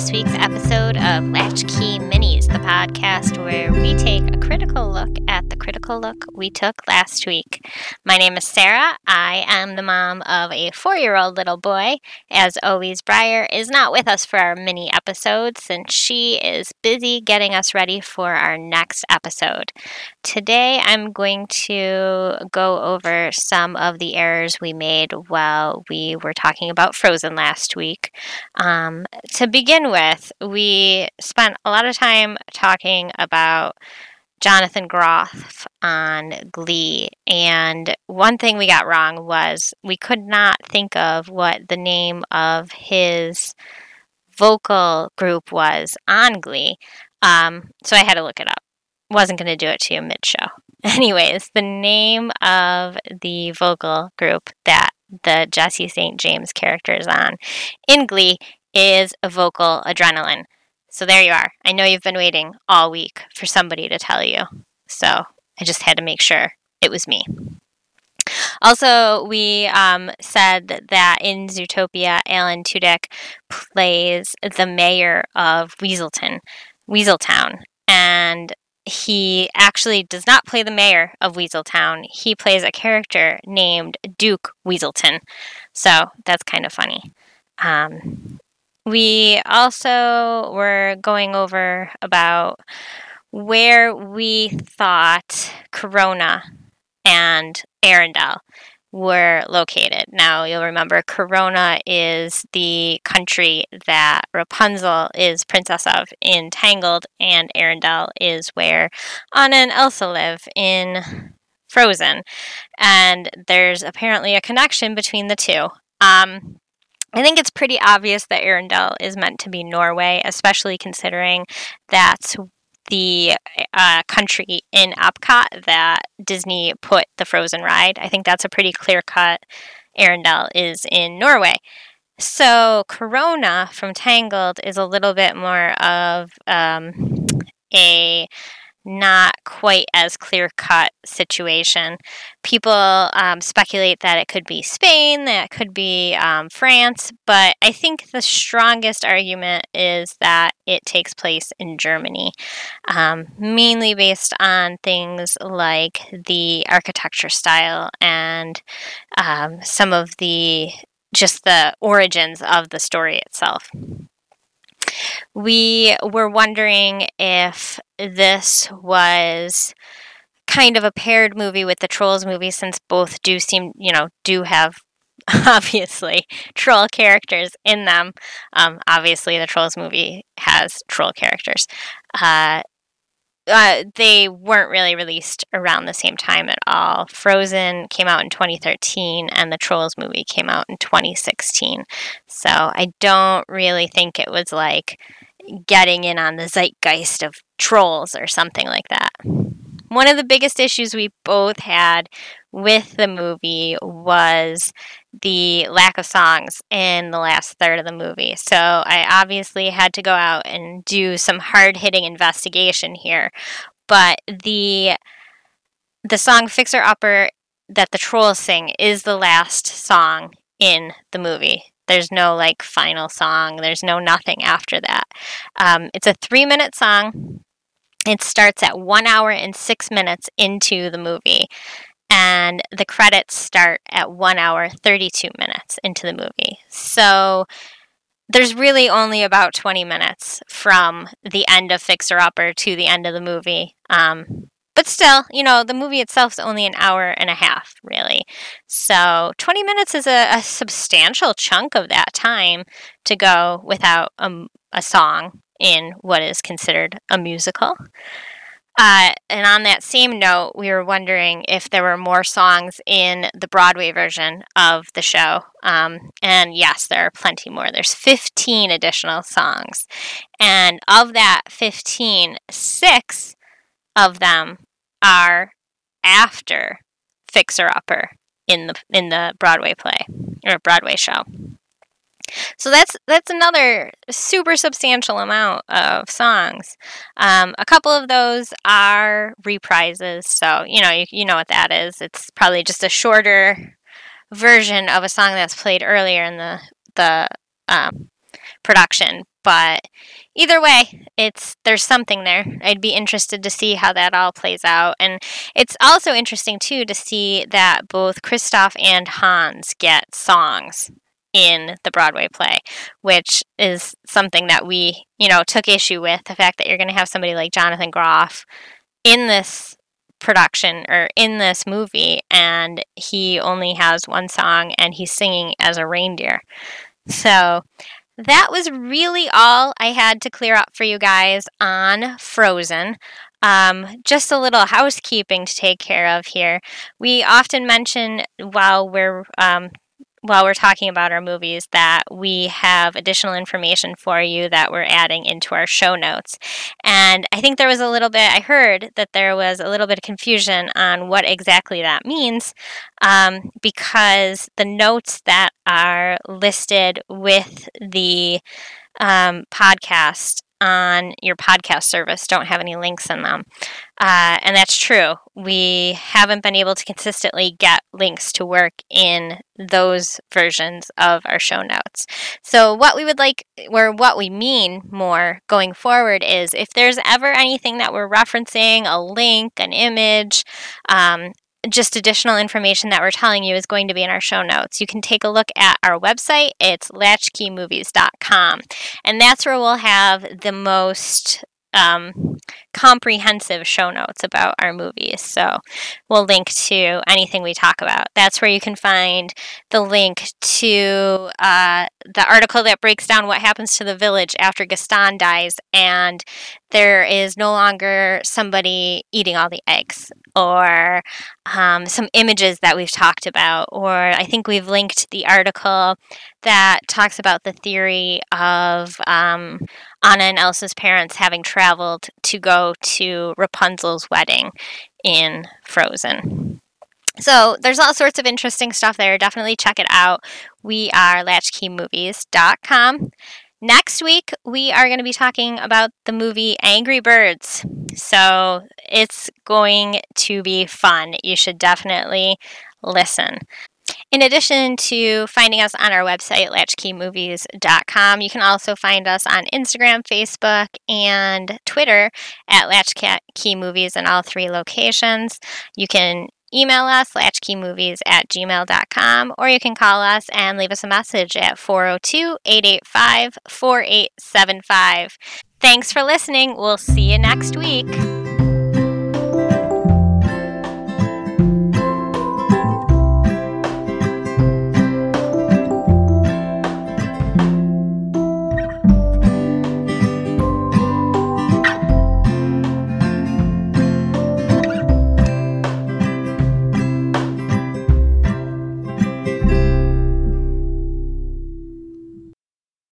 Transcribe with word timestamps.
this 0.00 0.12
week's 0.12 0.32
episode 0.32 0.96
of 0.96 1.28
Latchkey 1.28 1.98
Minis, 1.98 2.19
the 2.50 2.58
podcast 2.58 3.38
where 3.44 3.72
we 3.72 3.94
take 3.94 4.34
a 4.34 4.38
critical 4.38 4.90
look 4.90 5.16
at 5.28 5.48
the 5.50 5.56
critical 5.56 6.00
look 6.00 6.24
we 6.34 6.50
took 6.50 6.74
last 6.88 7.24
week. 7.24 7.64
My 8.04 8.16
name 8.16 8.36
is 8.36 8.44
Sarah. 8.44 8.96
I 9.06 9.44
am 9.46 9.76
the 9.76 9.84
mom 9.84 10.22
of 10.22 10.50
a 10.50 10.72
four 10.72 10.96
year 10.96 11.14
old 11.14 11.36
little 11.36 11.58
boy. 11.58 11.98
As 12.28 12.58
always, 12.60 13.02
Briar 13.02 13.46
is 13.52 13.70
not 13.70 13.92
with 13.92 14.08
us 14.08 14.24
for 14.24 14.40
our 14.40 14.56
mini 14.56 14.92
episodes 14.92 15.62
since 15.62 15.94
she 15.94 16.38
is 16.38 16.72
busy 16.82 17.20
getting 17.20 17.54
us 17.54 17.72
ready 17.72 18.00
for 18.00 18.32
our 18.34 18.58
next 18.58 19.04
episode. 19.08 19.70
Today, 20.24 20.80
I'm 20.82 21.12
going 21.12 21.46
to 21.66 22.36
go 22.50 22.80
over 22.82 23.30
some 23.32 23.76
of 23.76 24.00
the 24.00 24.16
errors 24.16 24.60
we 24.60 24.72
made 24.72 25.12
while 25.28 25.84
we 25.88 26.16
were 26.16 26.34
talking 26.34 26.68
about 26.68 26.96
Frozen 26.96 27.36
last 27.36 27.76
week. 27.76 28.10
Um, 28.56 29.06
to 29.34 29.46
begin 29.46 29.92
with, 29.92 30.32
we 30.40 31.06
spent 31.20 31.56
a 31.64 31.70
lot 31.70 31.86
of 31.86 31.96
time 31.96 32.36
talking 32.52 33.10
about 33.18 33.76
Jonathan 34.40 34.86
Groff 34.86 35.66
on 35.82 36.32
Glee. 36.50 37.10
And 37.26 37.94
one 38.06 38.38
thing 38.38 38.56
we 38.56 38.66
got 38.66 38.86
wrong 38.86 39.26
was 39.26 39.74
we 39.82 39.96
could 39.96 40.22
not 40.22 40.56
think 40.64 40.96
of 40.96 41.28
what 41.28 41.68
the 41.68 41.76
name 41.76 42.24
of 42.30 42.72
his 42.72 43.54
vocal 44.36 45.12
group 45.16 45.52
was 45.52 45.96
on 46.08 46.40
Glee. 46.40 46.76
Um, 47.22 47.64
so 47.84 47.96
I 47.96 48.04
had 48.04 48.14
to 48.14 48.22
look 48.22 48.40
it 48.40 48.48
up. 48.48 48.62
Wasn't 49.10 49.38
going 49.38 49.48
to 49.48 49.56
do 49.56 49.66
it 49.66 49.80
to 49.80 49.94
you 49.94 50.02
mid 50.02 50.24
show. 50.24 50.46
Anyways, 50.84 51.50
the 51.54 51.62
name 51.62 52.30
of 52.40 52.96
the 53.20 53.50
vocal 53.52 54.08
group 54.16 54.50
that 54.64 54.90
the 55.24 55.46
Jesse 55.50 55.88
St. 55.88 56.18
James 56.18 56.52
character 56.52 56.94
is 56.94 57.06
on 57.06 57.36
in 57.88 58.06
Glee 58.06 58.38
is 58.72 59.12
vocal 59.26 59.82
adrenaline. 59.84 60.44
So 60.90 61.06
there 61.06 61.22
you 61.22 61.32
are. 61.32 61.52
I 61.64 61.72
know 61.72 61.84
you've 61.84 62.02
been 62.02 62.16
waiting 62.16 62.52
all 62.68 62.90
week 62.90 63.22
for 63.34 63.46
somebody 63.46 63.88
to 63.88 63.98
tell 63.98 64.22
you. 64.22 64.42
So 64.88 65.06
I 65.06 65.64
just 65.64 65.82
had 65.82 65.96
to 65.98 66.04
make 66.04 66.20
sure 66.20 66.52
it 66.80 66.90
was 66.90 67.06
me. 67.06 67.22
Also, 68.62 69.24
we 69.24 69.66
um, 69.68 70.10
said 70.20 70.86
that 70.88 71.18
in 71.20 71.46
Zootopia, 71.46 72.20
Alan 72.26 72.62
Tudyk 72.62 73.06
plays 73.48 74.34
the 74.56 74.66
mayor 74.66 75.24
of 75.34 75.74
Weaselton, 75.76 76.40
Weaseltown, 76.88 77.60
and 77.88 78.52
he 78.84 79.48
actually 79.54 80.02
does 80.02 80.26
not 80.26 80.46
play 80.46 80.62
the 80.62 80.70
mayor 80.70 81.12
of 81.20 81.34
Weaseltown. 81.34 82.04
He 82.10 82.34
plays 82.34 82.62
a 82.62 82.72
character 82.72 83.38
named 83.46 83.96
Duke 84.18 84.52
Weaselton. 84.66 85.20
So 85.72 86.06
that's 86.24 86.42
kind 86.42 86.66
of 86.66 86.72
funny. 86.72 87.12
Um, 87.58 88.39
we 88.86 89.40
also 89.46 90.52
were 90.52 90.96
going 91.00 91.34
over 91.34 91.90
about 92.02 92.60
where 93.30 93.94
we 93.94 94.48
thought 94.48 95.52
Corona 95.72 96.42
and 97.04 97.62
Arendelle 97.84 98.38
were 98.92 99.44
located. 99.48 100.04
Now, 100.10 100.44
you'll 100.44 100.64
remember 100.64 101.02
Corona 101.06 101.78
is 101.86 102.44
the 102.52 103.00
country 103.04 103.64
that 103.86 104.22
Rapunzel 104.34 105.10
is 105.14 105.44
princess 105.44 105.86
of 105.86 106.08
in 106.20 106.50
Tangled, 106.50 107.06
and 107.20 107.50
Arendelle 107.56 108.08
is 108.20 108.50
where 108.54 108.90
Anna 109.34 109.56
and 109.56 109.70
Elsa 109.70 110.08
live 110.08 110.42
in 110.56 111.02
Frozen. 111.68 112.22
And 112.78 113.30
there's 113.46 113.82
apparently 113.84 114.34
a 114.34 114.40
connection 114.40 114.94
between 114.96 115.28
the 115.28 115.36
two. 115.36 115.68
Um, 116.00 116.56
I 117.12 117.22
think 117.22 117.38
it's 117.38 117.50
pretty 117.50 117.78
obvious 117.80 118.26
that 118.26 118.42
Arendelle 118.42 118.94
is 119.00 119.16
meant 119.16 119.40
to 119.40 119.50
be 119.50 119.64
Norway, 119.64 120.22
especially 120.24 120.78
considering 120.78 121.44
that's 121.88 122.36
the 122.88 123.32
uh, 123.74 124.02
country 124.08 124.60
in 124.72 124.92
Epcot 124.92 125.64
that 125.66 126.02
Disney 126.24 126.74
put 126.82 127.04
the 127.18 127.24
Frozen 127.24 127.62
ride. 127.62 127.98
I 127.98 128.08
think 128.08 128.24
that's 128.24 128.44
a 128.44 128.48
pretty 128.48 128.72
clear 128.72 129.02
cut. 129.06 129.40
Arendelle 129.98 130.48
is 130.54 130.86
in 130.90 131.18
Norway. 131.18 131.56
So 132.18 132.84
Corona 132.86 133.70
from 133.72 133.94
Tangled 133.94 134.60
is 134.62 134.76
a 134.76 134.86
little 134.86 135.14
bit 135.14 135.36
more 135.36 135.70
of 135.82 136.30
um, 136.46 137.26
a 137.74 138.26
not 138.84 139.34
quite 139.44 139.86
as 139.94 140.16
clear 140.16 140.48
cut 140.56 140.92
situation. 141.04 141.96
People 142.42 143.10
um, 143.12 143.40
speculate 143.40 144.00
that 144.00 144.18
it 144.18 144.28
could 144.28 144.44
be 144.44 144.62
Spain, 144.62 145.24
that 145.26 145.44
it 145.44 145.50
could 145.50 145.74
be 145.74 146.14
um, 146.14 146.48
France, 146.48 147.12
but 147.26 147.54
I 147.62 147.72
think 147.72 148.10
the 148.10 148.22
strongest 148.22 149.04
argument 149.04 149.66
is 149.74 150.16
that 150.20 150.52
it 150.66 150.84
takes 150.86 151.14
place 151.14 151.52
in 151.58 151.78
Germany, 151.78 152.32
um, 152.88 153.26
mainly 153.38 153.94
based 153.94 154.34
on 154.40 154.76
things 154.82 155.36
like 155.40 156.00
the 156.26 156.64
architecture 156.68 157.28
style 157.28 157.90
and 158.00 158.62
um, 159.18 159.58
some 159.62 159.92
of 159.92 160.16
the 160.18 160.70
just 161.12 161.44
the 161.44 161.74
origins 161.80 162.40
of 162.40 162.70
the 162.70 162.78
story 162.78 163.18
itself. 163.18 163.68
We 165.40 165.96
were 166.02 166.28
wondering 166.28 167.08
if 167.18 167.80
this 167.98 168.70
was 168.72 169.74
kind 170.46 170.76
of 170.76 170.84
a 170.84 170.92
paired 170.92 171.36
movie 171.36 171.64
with 171.64 171.78
the 171.78 171.88
Trolls 171.88 172.26
movie 172.26 172.50
since 172.50 172.78
both 172.88 173.22
do 173.22 173.38
seem, 173.38 173.72
you 173.76 173.92
know, 173.92 174.08
do 174.24 174.42
have 174.42 174.74
obviously 175.46 176.24
troll 176.54 176.86
characters 176.92 177.50
in 177.64 177.84
them. 177.84 178.12
Um, 178.52 178.80
obviously, 178.86 179.38
the 179.38 179.46
Trolls 179.46 179.76
movie 179.76 180.24
has 180.38 180.82
troll 180.88 181.12
characters. 181.12 181.66
Uh, 182.20 182.62
uh, 183.46 183.84
they 183.94 184.28
weren't 184.28 184.70
really 184.70 184.94
released 184.94 185.44
around 185.52 185.84
the 185.84 185.94
same 185.94 186.16
time 186.16 186.48
at 186.48 186.58
all. 186.66 187.06
Frozen 187.06 187.86
came 187.88 188.06
out 188.06 188.22
in 188.22 188.30
2013, 188.30 189.28
and 189.32 189.50
the 189.50 189.58
Trolls 189.58 189.94
movie 189.98 190.24
came 190.24 190.48
out 190.48 190.66
in 190.68 190.76
2016. 190.78 191.84
So 192.26 192.50
I 192.50 192.92
don't 193.00 193.44
really 193.48 193.86
think 193.86 194.18
it 194.18 194.30
was 194.30 194.52
like 194.52 194.98
getting 195.66 196.04
in 196.04 196.18
on 196.18 196.36
the 196.36 196.48
zeitgeist 196.48 197.22
of 197.22 197.34
trolls 197.58 198.14
or 198.14 198.26
something 198.26 198.66
like 198.66 198.88
that. 198.88 199.10
One 199.88 200.06
of 200.06 200.16
the 200.16 200.24
biggest 200.24 200.60
issues 200.60 200.94
we 200.94 201.10
both 201.24 201.60
had 201.60 202.08
with 202.52 202.96
the 202.96 203.08
movie 203.08 203.76
was 203.82 204.72
the 205.22 205.66
lack 205.68 205.98
of 205.98 206.06
songs 206.06 206.62
in 206.70 207.10
the 207.10 207.18
last 207.18 207.58
third 207.58 207.80
of 207.80 207.86
the 207.86 207.92
movie. 207.92 208.36
So 208.36 208.56
I 208.56 209.04
obviously 209.10 209.70
had 209.70 209.92
to 209.94 210.02
go 210.02 210.12
out 210.12 210.46
and 210.46 210.84
do 210.84 211.16
some 211.16 211.40
hard-hitting 211.40 212.04
investigation 212.04 212.94
here. 212.94 213.30
But 213.88 214.20
the 214.26 214.92
the 216.08 216.18
song 216.18 216.46
Fixer 216.46 216.80
Upper 216.80 217.28
that 217.68 217.90
the 217.90 217.98
trolls 217.98 218.38
sing 218.38 218.70
is 218.78 219.02
the 219.02 219.16
last 219.16 219.66
song 219.66 220.32
in 220.58 220.92
the 221.12 221.18
movie. 221.18 221.64
There's 221.90 222.12
no 222.12 222.36
like 222.36 222.62
final 222.62 223.08
song. 223.08 223.56
There's 223.56 223.82
no 223.82 223.98
nothing 223.98 224.44
after 224.44 224.80
that. 224.80 225.04
Um, 225.56 225.90
it's 225.92 226.06
a 226.06 226.14
three 226.14 226.46
minute 226.46 226.76
song. 226.76 227.42
It 228.06 228.22
starts 228.22 228.62
at 228.62 228.78
one 228.78 229.08
hour 229.08 229.32
and 229.32 229.56
six 229.56 229.90
minutes 229.90 230.30
into 230.38 230.88
the 230.90 230.98
movie, 230.98 231.48
and 232.08 232.62
the 232.70 232.84
credits 232.84 233.36
start 233.36 233.80
at 233.90 234.12
one 234.12 234.38
hour, 234.38 234.68
32 234.68 235.30
minutes 235.36 235.80
into 235.82 236.06
the 236.06 236.12
movie. 236.12 236.58
So 236.68 237.46
there's 238.28 238.54
really 238.54 238.88
only 238.88 239.24
about 239.24 239.52
20 239.52 239.84
minutes 239.84 240.40
from 240.48 241.08
the 241.28 241.44
end 241.48 241.72
of 241.72 241.82
Fixer 241.82 242.18
Upper 242.18 242.52
to 242.52 242.76
the 242.76 242.86
end 242.86 243.04
of 243.04 243.14
the 243.14 243.20
movie. 243.20 243.74
Um, 243.90 244.49
but 244.74 244.86
still, 244.86 245.24
you 245.32 245.42
know, 245.42 245.64
the 245.64 245.74
movie 245.74 246.00
itself 246.00 246.34
is 246.34 246.38
only 246.38 246.66
an 246.66 246.74
hour 246.76 247.10
and 247.10 247.28
a 247.28 247.34
half, 247.34 247.74
really. 247.82 248.22
So 248.66 249.32
20 249.38 249.62
minutes 249.64 249.94
is 249.94 250.06
a, 250.06 250.28
a 250.32 250.42
substantial 250.42 251.34
chunk 251.34 251.74
of 251.74 251.88
that 251.88 252.12
time 252.12 252.64
to 253.04 253.16
go 253.16 253.62
without 253.64 254.12
a, 254.18 254.46
a 254.72 254.82
song 254.82 255.40
in 255.58 255.92
what 256.00 256.22
is 256.22 256.40
considered 256.40 256.98
a 257.10 257.18
musical. 257.18 257.74
Uh, 258.78 259.10
and 259.28 259.46
on 259.46 259.64
that 259.64 259.82
same 259.82 260.18
note, 260.18 260.52
we 260.54 260.70
were 260.70 260.84
wondering 260.84 261.44
if 261.48 261.68
there 261.68 261.82
were 261.82 261.98
more 261.98 262.24
songs 262.24 262.80
in 262.86 263.26
the 263.38 263.48
Broadway 263.48 263.92
version 263.92 264.42
of 264.56 264.86
the 264.94 265.02
show. 265.02 265.40
Um, 265.62 265.98
and 266.22 266.54
yes, 266.54 266.86
there 266.86 267.04
are 267.04 267.10
plenty 267.10 267.50
more. 267.50 267.66
There's 267.70 267.92
15 267.92 268.70
additional 268.70 269.22
songs. 269.22 269.86
And 270.38 270.78
of 270.88 271.12
that 271.12 271.42
15, 271.50 272.38
six 272.50 273.36
of 273.96 274.18
them 274.18 274.58
are 275.02 275.52
after 276.02 276.78
Fixer 277.30 277.68
Upper 277.74 278.10
in 278.46 278.66
the 278.66 278.74
in 278.90 279.08
the 279.08 279.34
Broadway 279.38 279.74
play 279.74 280.06
or 280.46 280.58
Broadway 280.58 280.96
show. 280.96 281.22
So 282.58 282.70
that's 282.70 282.96
that's 283.06 283.30
another 283.30 283.92
super 284.10 284.56
substantial 284.56 285.18
amount 285.18 285.62
of 285.68 286.08
songs. 286.10 286.76
Um, 287.16 287.54
a 287.58 287.64
couple 287.64 287.90
of 287.90 288.08
those 288.08 288.52
are 288.64 289.34
reprises, 289.44 290.24
so 290.24 290.64
you 290.66 290.80
know 290.80 290.90
you, 290.90 291.06
you 291.10 291.24
know 291.24 291.36
what 291.36 291.48
that 291.48 291.72
is. 291.72 292.00
It's 292.00 292.30
probably 292.30 292.62
just 292.62 292.84
a 292.84 292.88
shorter 292.88 293.76
version 294.32 294.88
of 294.88 295.02
a 295.02 295.08
song 295.08 295.32
that's 295.32 295.60
played 295.60 295.82
earlier 295.84 296.24
in 296.24 296.36
the 296.36 296.60
the 296.96 297.28
um, 297.68 298.10
production. 298.62 299.24
But 299.42 299.80
either 300.34 300.60
way, 300.60 301.06
it's 301.16 301.56
there's 301.64 301.82
something 301.82 302.24
there. 302.24 302.44
I'd 302.62 302.80
be 302.80 302.90
interested 302.90 303.42
to 303.42 303.50
see 303.50 303.74
how 303.74 303.92
that 303.92 304.14
all 304.14 304.32
plays 304.32 304.64
out. 304.64 304.96
And 305.00 305.20
it's 305.54 305.76
also 305.80 306.12
interesting 306.12 306.58
too 306.58 306.84
to 306.84 306.94
see 306.94 307.46
that 307.50 307.88
both 307.88 308.22
Kristoff 308.22 308.76
and 308.80 309.08
Hans 309.08 309.74
get 309.78 310.14
songs 310.14 310.90
in 311.32 311.76
the 311.84 311.90
Broadway 311.90 312.28
play, 312.32 312.58
which 313.02 313.42
is 313.58 313.94
something 314.06 314.48
that 314.48 314.66
we, 314.66 315.04
you 315.18 315.28
know, 315.28 315.42
took 315.46 315.68
issue 315.68 316.00
with 316.00 316.22
the 316.24 316.34
fact 316.34 316.58
that 316.58 316.66
you're 316.66 316.78
going 316.78 316.88
to 316.88 316.94
have 316.94 317.08
somebody 317.08 317.34
like 317.34 317.52
Jonathan 317.52 317.90
Groff 317.90 318.44
in 319.04 319.26
this 319.26 319.76
production 320.18 320.84
or 320.88 321.08
in 321.16 321.38
this 321.38 321.66
movie 321.66 322.20
and 322.30 322.84
he 322.94 323.40
only 323.40 323.72
has 323.72 324.02
one 324.06 324.28
song 324.28 324.72
and 324.76 324.92
he's 324.92 325.10
singing 325.10 325.54
as 325.58 325.78
a 325.78 325.86
reindeer. 325.86 326.42
So 327.08 327.62
that 328.26 328.48
was 328.50 328.70
really 328.70 329.28
all 329.32 329.72
I 329.78 329.88
had 329.92 330.20
to 330.22 330.30
clear 330.30 330.54
up 330.54 330.70
for 330.74 330.84
you 330.84 330.98
guys 330.98 331.44
on 331.60 332.18
Frozen. 332.18 332.96
Um, 333.42 333.86
just 334.04 334.30
a 334.30 334.38
little 334.38 334.66
housekeeping 334.66 335.46
to 335.46 335.54
take 335.54 335.78
care 335.78 336.18
of 336.18 336.26
here. 336.26 336.60
We 336.98 337.22
often 337.22 337.66
mention 337.66 338.22
while 338.38 338.88
we're 338.88 339.24
um, 339.38 339.70
while 340.22 340.44
we're 340.44 340.54
talking 340.54 340.88
about 340.88 341.12
our 341.12 341.20
movies 341.20 341.66
that 341.72 342.02
we 342.10 342.48
have 342.48 342.94
additional 342.94 343.34
information 343.34 343.94
for 343.96 344.20
you 344.20 344.48
that 344.48 344.70
we're 344.70 344.82
adding 344.82 345.24
into 345.24 345.54
our 345.54 345.66
show 345.66 345.94
notes. 345.94 346.38
And 346.84 347.26
I 347.32 347.40
think 347.40 347.56
there 347.56 347.68
was 347.68 347.80
a 347.80 347.88
little 347.88 348.10
bit, 348.10 348.30
I 348.30 348.40
heard 348.40 348.90
that 348.96 349.12
there 349.12 349.34
was 349.34 349.60
a 349.60 349.68
little 349.68 349.86
bit 349.86 349.98
of 349.98 350.02
confusion 350.02 350.70
on 350.74 351.08
what 351.08 351.24
exactly 351.28 351.82
that 351.82 352.04
means 352.04 352.54
um, 353.02 353.50
because 353.62 354.48
the 354.56 354.64
notes 354.64 355.20
that 355.26 355.50
are 355.66 356.18
listed 356.28 357.00
with 357.08 357.68
the 357.80 358.40
um, 359.00 359.44
podcast 359.50 360.42
on 360.60 361.14
your 361.22 361.36
podcast 361.36 361.84
service 361.84 362.26
don't 362.26 362.46
have 362.46 362.60
any 362.60 362.76
links 362.76 363.08
in 363.08 363.22
them. 363.22 363.44
Uh, 364.00 364.38
and 364.42 364.56
that's 364.56 364.76
true. 364.76 365.14
We 365.36 365.92
haven't 365.92 366.42
been 366.42 366.56
able 366.56 366.74
to 366.74 366.84
consistently 366.84 367.54
get 367.58 367.80
links 367.92 368.32
to 368.32 368.46
work 368.46 368.72
in 368.88 369.38
those 369.58 370.20
versions 370.32 370.90
of 370.96 371.22
our 371.26 371.38
show 371.38 371.60
notes. 371.60 372.06
So, 372.42 372.72
what 372.72 372.96
we 372.96 373.04
would 373.04 373.18
like, 373.18 373.44
or 373.70 373.92
what 373.92 374.16
we 374.16 374.30
mean 374.30 374.82
more 374.90 375.40
going 375.48 375.74
forward, 375.74 376.24
is 376.24 376.54
if 376.54 376.70
there's 376.70 376.98
ever 377.04 377.26
anything 377.26 377.76
that 377.78 377.92
we're 377.92 378.08
referencing, 378.08 378.84
a 378.86 379.00
link, 379.02 379.52
an 379.58 379.72
image, 379.72 380.44
um, 380.88 381.32
just 381.68 381.96
additional 381.96 382.38
information 382.38 382.90
that 382.90 383.02
we're 383.02 383.10
telling 383.10 383.44
you 383.44 383.54
is 383.54 383.66
going 383.66 383.88
to 383.88 383.94
be 383.94 384.02
in 384.02 384.10
our 384.10 384.20
show 384.20 384.42
notes. 384.42 384.80
You 384.80 384.86
can 384.86 385.00
take 385.00 385.24
a 385.24 385.28
look 385.28 385.50
at 385.56 385.76
our 385.82 385.98
website. 385.98 386.50
It's 386.58 386.90
latchkeymovies.com. 386.90 388.60
And 389.04 389.20
that's 389.20 389.44
where 389.44 389.58
we'll 389.58 389.76
have 389.76 390.40
the 390.40 390.52
most 390.52 391.44
um, 391.72 392.38
comprehensive 392.74 393.66
show 393.66 393.90
notes 393.90 394.24
about 394.24 394.54
our 394.60 394.72
movies. 394.72 395.20
So 395.20 395.58
we'll 396.08 396.24
link 396.24 396.48
to 396.50 397.00
anything 397.06 397.42
we 397.42 397.54
talk 397.54 397.80
about. 397.80 398.06
That's 398.14 398.40
where 398.40 398.50
you 398.50 398.60
can 398.60 398.76
find 398.76 399.32
the 399.70 399.80
link 399.80 400.32
to 400.40 401.30
uh, 401.38 401.86
the 402.04 402.26
article 402.28 402.62
that 402.64 402.80
breaks 402.80 403.06
down 403.06 403.26
what 403.26 403.40
happens 403.40 403.76
to 403.76 403.84
the 403.84 403.96
village 403.96 404.34
after 404.38 404.64
Gaston 404.64 405.18
dies 405.18 405.56
and 405.72 406.24
there 406.70 407.02
is 407.04 407.36
no 407.36 407.52
longer 407.52 408.20
somebody 408.24 409.04
eating 409.12 409.36
all 409.36 409.48
the 409.48 409.62
eggs 409.66 410.10
or 410.36 411.02
um, 411.46 411.86
some 411.86 412.08
images 412.12 412.60
that 412.60 412.76
we've 412.76 412.90
talked 412.90 413.26
about 413.26 413.68
or 413.72 413.90
i 413.90 414.24
think 414.24 414.46
we've 414.46 414.68
linked 414.68 415.10
the 415.10 415.26
article 415.26 415.96
that 416.42 416.80
talks 416.88 417.18
about 417.18 417.44
the 417.44 417.52
theory 417.52 418.20
of 418.32 418.96
um, 419.06 419.60
Anna 420.02 420.24
and 420.24 420.38
Elsa's 420.38 420.72
parents 420.74 421.16
having 421.16 421.42
traveled 421.42 422.08
to 422.22 422.38
go 422.38 422.74
to 422.80 423.34
Rapunzel's 423.36 424.08
wedding 424.10 424.50
in 425.04 425.44
Frozen. 425.66 426.60
So 427.18 427.56
there's 427.60 427.78
all 427.78 427.92
sorts 427.92 428.18
of 428.18 428.24
interesting 428.24 428.72
stuff 428.72 428.96
there. 428.96 429.18
Definitely 429.18 429.56
check 429.56 429.78
it 429.78 429.86
out. 429.90 430.24
We 430.62 430.90
are 430.94 431.24
latchkeymovies.com. 431.24 433.10
Next 433.62 434.02
week, 434.02 434.32
we 434.44 434.72
are 434.72 434.86
going 434.86 434.98
to 434.98 435.04
be 435.04 435.12
talking 435.12 435.58
about 435.58 435.90
the 436.06 436.12
movie 436.12 436.56
Angry 436.62 437.00
Birds. 437.00 437.64
So 437.94 438.62
it's 438.90 439.28
going 439.44 440.00
to 440.16 440.42
be 440.42 440.64
fun. 440.64 441.14
You 441.22 441.36
should 441.36 441.58
definitely 441.58 442.36
listen. 442.82 443.40
In 444.10 444.22
addition 444.22 444.76
to 444.76 445.26
finding 445.26 445.60
us 445.60 445.74
on 445.74 445.92
our 445.92 446.02
website, 446.02 446.48
latchkeymovies.com, 446.48 448.20
you 448.20 448.30
can 448.30 448.42
also 448.42 448.74
find 448.74 449.06
us 449.06 449.26
on 449.26 449.44
Instagram, 449.52 450.02
Facebook, 450.02 450.68
and 450.88 451.58
Twitter 451.66 452.10
at 452.48 452.68
latchkeymovies 452.68 453.96
in 453.96 454.06
all 454.06 454.22
three 454.22 454.50
locations. 454.50 455.38
You 455.76 455.86
can 455.86 456.28
email 456.52 456.84
us, 456.84 457.10
latchkeymovies 457.12 457.98
at 458.06 458.28
gmail.com, 458.28 459.34
or 459.38 459.48
you 459.48 459.60
can 459.60 459.74
call 459.74 460.02
us 460.02 460.28
and 460.32 460.58
leave 460.58 460.72
us 460.72 460.84
a 460.84 460.88
message 460.88 461.36
at 461.36 461.58
402 461.58 462.38
885 462.44 463.38
4875. 463.48 465.18
Thanks 465.60 465.92
for 465.92 466.02
listening. 466.02 466.56
We'll 466.56 466.78
see 466.78 467.12
you 467.12 467.18
next 467.18 467.56
week. 467.56 468.19